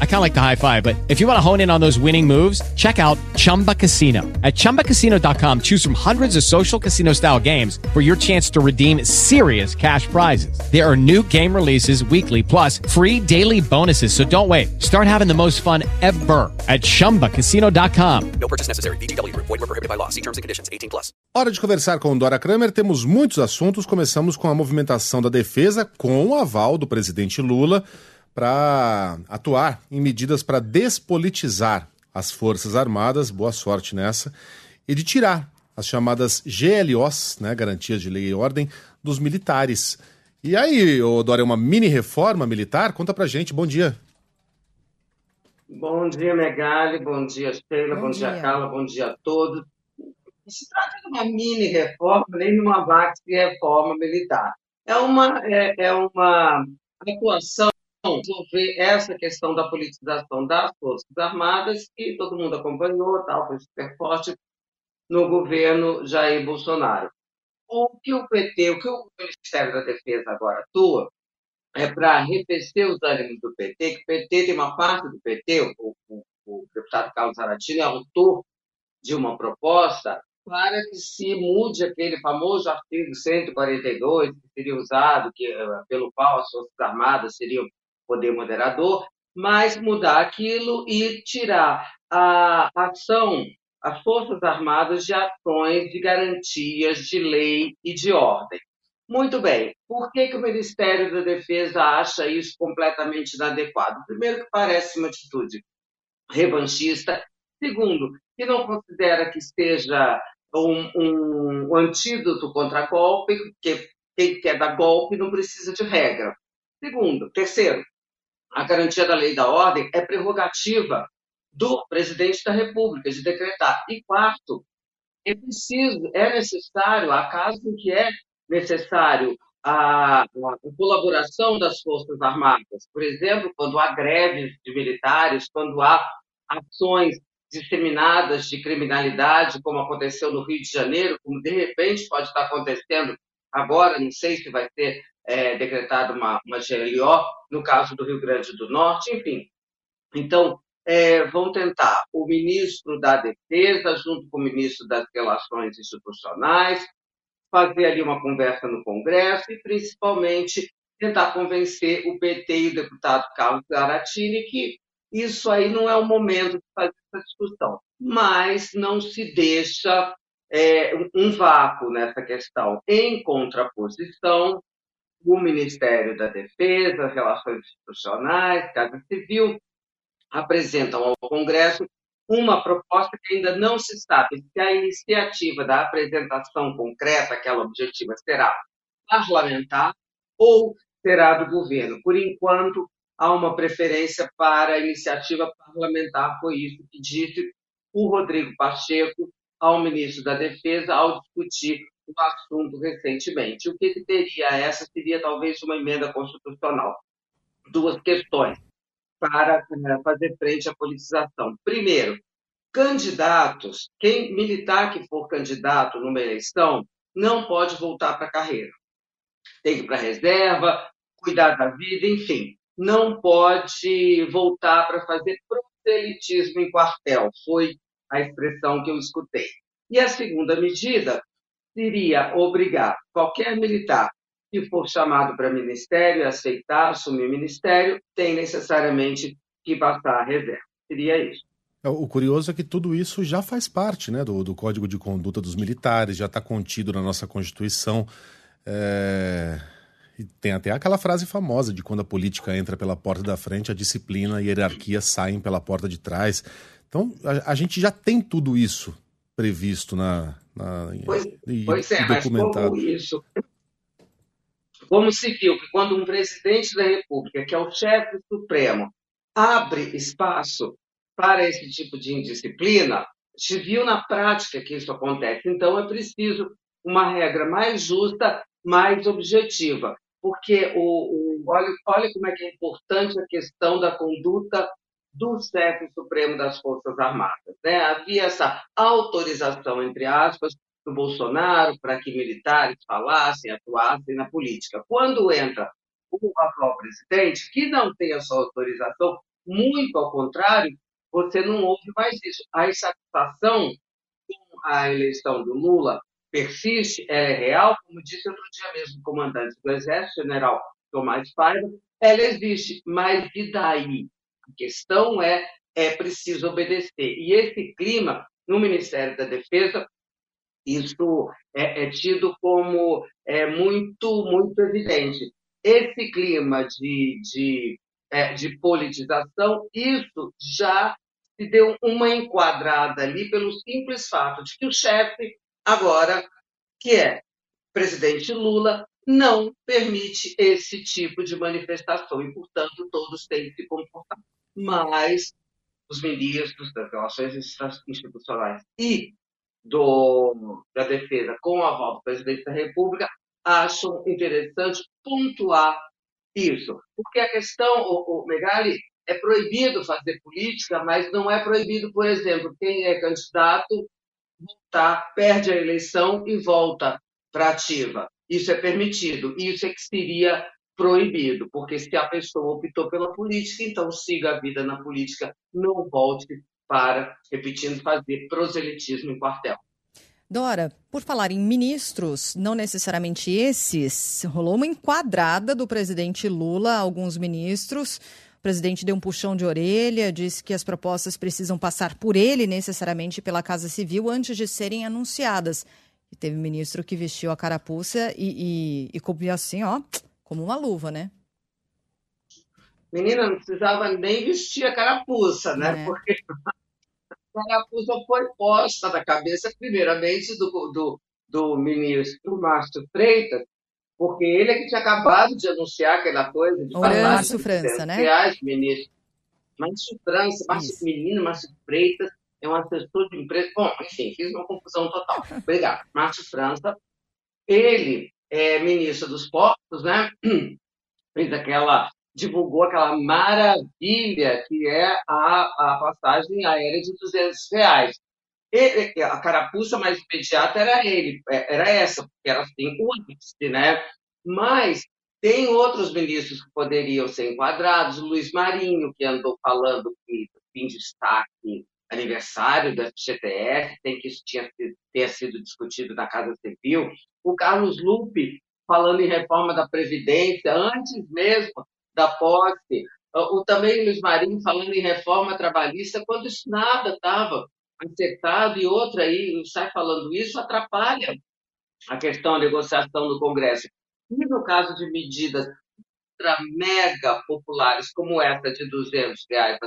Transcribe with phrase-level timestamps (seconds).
[0.00, 1.80] I kind of like the high five, but if you want to hone in on
[1.80, 4.22] those winning moves, check out Chumba Casino.
[4.42, 9.04] At chumbacasino.com, choose from hundreds of social casino style games for your chance to redeem
[9.04, 10.58] serious cash prizes.
[10.72, 14.14] There are new game releases weekly, plus free daily bonuses.
[14.14, 14.82] So don't wait.
[14.82, 18.32] Start having the most fun ever at chumbacasino.com.
[18.40, 18.96] No purchase necessary.
[18.96, 19.46] VGW Group.
[19.46, 20.08] Void were prohibited by law.
[20.08, 20.70] See terms and conditions.
[20.72, 21.12] 18 plus.
[21.34, 22.72] Hora de conversar com Dora Kramer.
[22.72, 23.84] Temos muitos assuntos.
[23.84, 27.84] Começamos com a movimentação da defesa com o aval do presidente Lula
[28.36, 33.30] para atuar em medidas para despolitizar as Forças Armadas.
[33.30, 34.30] Boa sorte nessa.
[34.86, 38.68] E de tirar as chamadas GLOs, né, Garantias de Lei e Ordem,
[39.02, 39.98] dos militares.
[40.44, 42.92] E aí, é uma mini reforma militar?
[42.92, 43.54] Conta pra gente.
[43.54, 43.98] Bom dia.
[45.66, 47.02] Bom dia, Megali.
[47.02, 47.94] Bom dia, Sheila.
[47.94, 48.42] Bom, Bom dia, dia.
[48.42, 48.68] Carla.
[48.68, 49.64] Bom dia a todos.
[49.98, 50.12] Não
[50.46, 54.52] se trata de uma mini reforma, nem de uma maxi reforma militar.
[54.84, 56.66] É uma, é, é uma
[57.00, 57.70] atuação
[58.14, 63.96] resolver essa questão da politização das Forças Armadas, que todo mundo acompanhou, tal, foi super
[63.96, 64.34] forte
[65.08, 67.10] no governo Jair Bolsonaro.
[67.68, 71.10] O que o PT, o que o Ministério da Defesa agora atua,
[71.74, 75.74] é para arrefecer os ânimos do PT, que o PT tem uma parte do PT,
[75.78, 78.44] o, o, o deputado Carlos Aratini é autor
[79.02, 85.44] de uma proposta para que se mude aquele famoso artigo 142 que seria usado, que,
[85.46, 87.66] eh, pelo qual as Forças Armadas seriam
[88.06, 93.44] poder moderador, mas mudar aquilo e tirar a ação,
[93.82, 98.58] as Forças Armadas de ações de garantias de lei e de ordem.
[99.08, 99.74] Muito bem.
[99.86, 104.04] Por que, que o Ministério da Defesa acha isso completamente inadequado?
[104.06, 105.62] Primeiro, que parece uma atitude
[106.30, 107.22] revanchista.
[107.62, 110.20] Segundo, que não considera que seja
[110.54, 116.34] um, um antídoto contra golpe, porque quem quer dar golpe não precisa de regra.
[116.82, 117.84] Segundo, terceiro,
[118.52, 121.08] a garantia da lei e da ordem é prerrogativa
[121.52, 123.84] do presidente da República de decretar.
[123.88, 124.64] E quarto,
[125.24, 128.10] é preciso, é necessário, há casos em que é
[128.48, 130.28] necessário a, a
[130.76, 132.88] colaboração das Forças Armadas.
[132.92, 136.06] Por exemplo, quando há greves de militares, quando há
[136.48, 137.18] ações
[137.50, 143.16] disseminadas de criminalidade, como aconteceu no Rio de Janeiro, como de repente pode estar acontecendo
[143.52, 148.20] agora, não sei se vai ser é, decretada uma, uma GLO, no caso do Rio
[148.20, 149.48] Grande do Norte, enfim.
[150.14, 156.86] Então, é, vão tentar o ministro da Defesa, junto com o ministro das Relações Institucionais,
[157.50, 163.24] fazer ali uma conversa no Congresso e, principalmente, tentar convencer o PT e o deputado
[163.34, 164.78] Carlos Garatini que
[165.12, 167.80] isso aí não é o momento de fazer essa discussão.
[167.98, 170.14] Mas não se deixa
[170.50, 172.80] é, um vácuo nessa questão.
[172.86, 174.62] Em contraposição,
[175.24, 179.60] o Ministério da Defesa, Relações Institucionais, Casa Civil,
[180.30, 181.86] apresentam ao Congresso
[182.28, 188.14] uma proposta que ainda não se sabe se a iniciativa da apresentação concreta, aquela objetiva,
[188.24, 188.54] será
[189.08, 189.94] parlamentar
[190.36, 192.00] ou será do governo.
[192.02, 197.52] Por enquanto, há uma preferência para a iniciativa parlamentar, foi isso que disse
[197.92, 203.68] o Rodrigo Pacheco ao ministro da Defesa ao discutir o assunto recentemente.
[203.68, 204.86] O que, que teria essa?
[204.92, 206.96] Seria talvez uma emenda constitucional.
[207.70, 208.58] Duas questões
[209.18, 211.56] para eh, fazer frente à politização.
[211.64, 212.18] Primeiro,
[212.72, 218.70] candidatos, quem militar que for candidato numa eleição, não pode voltar para a carreira.
[219.62, 222.56] Tem que ir para a reserva, cuidar da vida, enfim.
[222.76, 227.76] Não pode voltar para fazer proselitismo em quartel, foi
[228.10, 229.46] a expressão que eu escutei.
[229.88, 231.22] E a segunda medida
[231.76, 234.10] seria obrigar qualquer militar
[234.50, 240.62] que for chamado para ministério, aceitar, assumir ministério, tem necessariamente que passar a reserva.
[240.88, 241.42] Seria isso.
[241.84, 244.96] É, O curioso é que tudo isso já faz parte né, do, do Código de
[244.96, 248.06] Conduta dos Militares, já está contido na nossa Constituição.
[248.64, 249.60] É,
[250.18, 253.70] E tem até aquela frase famosa de quando a política entra pela porta da frente,
[253.70, 256.42] a disciplina e a hierarquia saem pela porta de trás.
[256.88, 258.96] Então, a, a gente já tem tudo isso
[259.34, 260.34] previsto na.
[260.56, 263.24] Na Pois, e, pois é, mas como isso.
[264.88, 268.92] Como se viu que quando um presidente da República, que é o chefe supremo,
[269.34, 270.76] abre espaço
[271.16, 273.06] para esse tipo de indisciplina,
[273.36, 275.48] se viu na prática que isso acontece.
[275.48, 276.50] Então é preciso
[276.84, 280.80] uma regra mais justa, mais objetiva, porque o,
[281.40, 284.68] o- olha, olha como é que é importante a questão da conduta
[285.16, 287.56] do chefe supremo das Forças Armadas.
[287.64, 287.82] Né?
[287.82, 290.54] Havia essa autorização, entre aspas,
[290.84, 294.84] do Bolsonaro para que militares falassem, atuassem na política.
[294.88, 295.70] Quando entra
[296.10, 300.76] o atual presidente, que não tem essa autorização, muito ao contrário,
[301.10, 302.44] você não ouve mais isso.
[302.52, 303.72] A insatisfação
[304.26, 309.02] com a eleição do Lula persiste, ela é real, como disse outro dia mesmo o
[309.02, 310.62] comandante do Exército, general
[310.92, 311.68] Tomás Paiva,
[312.00, 314.08] ela existe, mas e daí?
[314.48, 316.90] A questão é, é preciso obedecer.
[316.98, 319.86] E esse clima, no Ministério da Defesa,
[320.66, 325.32] isso é, é tido como é, muito, muito evidente.
[325.62, 330.96] Esse clima de, de, é, de politização, isso já
[331.38, 336.26] se deu uma enquadrada ali pelo simples fato de que o chefe, agora,
[336.80, 337.22] que é
[337.72, 344.18] presidente Lula, não permite esse tipo de manifestação e, portanto, todos têm que se comportar.
[344.54, 345.32] Mas
[345.88, 347.34] os ministros das Relações
[347.86, 349.14] Institucionais e
[349.64, 353.08] do, da Defesa com o aval do presidente da República
[353.44, 355.78] acham interessante pontuar
[356.34, 356.80] isso.
[356.96, 362.06] Porque a questão, o, o Megali, é proibido fazer política, mas não é proibido, por
[362.06, 363.88] exemplo, quem é candidato
[364.38, 367.00] voltar, perde a eleição e volta
[367.32, 368.10] para ativa.
[368.28, 369.34] Isso é permitido.
[369.38, 370.46] Isso é que seria
[370.76, 375.88] proibido, porque se a pessoa optou pela política, então siga a vida na política, não
[375.88, 379.56] volte para, repetindo, fazer proselitismo em quartel.
[380.28, 387.16] Dora, por falar em ministros, não necessariamente esses, rolou uma enquadrada do presidente Lula alguns
[387.16, 388.00] ministros.
[388.36, 392.44] O presidente deu um puxão de orelha, disse que as propostas precisam passar por ele,
[392.46, 395.64] necessariamente pela Casa Civil, antes de serem anunciadas.
[396.12, 399.80] E teve ministro que vestiu a carapuça e, e, e cobriu assim, ó,
[400.22, 401.10] como uma luva, né?
[402.92, 405.82] Menina, não precisava nem vestir a carapuça, né?
[405.82, 405.84] É.
[405.84, 406.16] Porque
[407.08, 413.42] a carapuça foi posta na cabeça, primeiramente, do, do, do ministro Márcio Freitas,
[413.98, 417.96] porque ele é que tinha acabado de anunciar aquela coisa de de França, 200 né?
[417.96, 418.92] reais, ministro.
[419.58, 420.84] Márcio França, Márcio.
[420.84, 422.10] Menino, Márcio Freitas,
[422.46, 423.50] é um assessor de empresa.
[423.56, 425.24] Bom, enfim, fiz uma confusão total.
[425.42, 425.86] Obrigado.
[425.94, 426.76] Márcio França,
[427.46, 430.10] ele é ministro dos Portos, né?
[431.14, 437.98] Fez aquela, divulgou aquela maravilha que é a, a passagem aérea de 200 reais.
[438.52, 443.48] Ele- a carapuça mais imediata era ele, é, era essa, porque era assim, o índice,
[443.50, 443.84] né?
[444.24, 444.82] Mas
[445.20, 451.65] tem outros ministros que poderiam ser enquadrados, Luiz Marinho, que andou falando que em destaque
[451.90, 454.50] aniversário da FGTS, tem que isso tinha
[454.92, 456.90] ter sido discutido na Casa Civil,
[457.22, 461.52] o Carlos Lupe falando em reforma da Previdência, antes mesmo
[461.94, 462.84] da posse,
[463.14, 467.46] o, também Luiz Marinho falando em reforma trabalhista, quando isso nada estava
[467.80, 471.16] acertado, e outra aí sai falando isso, atrapalha
[471.88, 473.68] a questão da negociação do Congresso.
[474.10, 475.46] E no caso de medidas
[476.18, 479.58] ultra mega populares como essa de 200 reais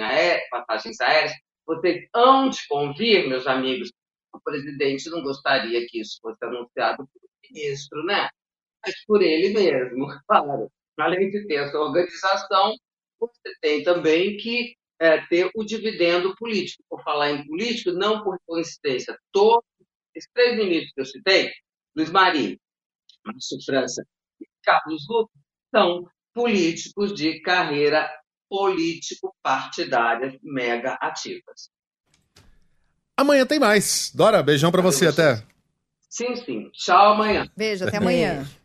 [0.00, 1.32] aéreas, passagens aéreas,
[1.66, 3.90] vocês hão de convir, meus amigos,
[4.32, 8.28] o presidente não gostaria que isso fosse anunciado pelo ministro, né?
[8.84, 10.70] Mas por ele mesmo, claro.
[10.98, 12.74] Além de ter essa organização,
[13.18, 16.84] você tem também que é, ter o dividendo político.
[16.88, 19.64] Por falar em político, não por coincidência, todos
[20.14, 21.52] esses três ministros que eu citei,
[21.96, 22.58] Luiz Marinho,
[23.24, 24.04] Márcio França
[24.40, 25.32] e Carlos Lupe,
[25.74, 28.08] são políticos de carreira
[28.54, 31.70] político-partidária mega ativas.
[33.16, 34.12] Amanhã tem mais.
[34.14, 35.08] Dora, beijão pra você.
[35.08, 35.42] Até.
[36.08, 36.70] Sim, sim.
[36.72, 37.48] Tchau amanhã.
[37.56, 38.46] Beijo, até amanhã.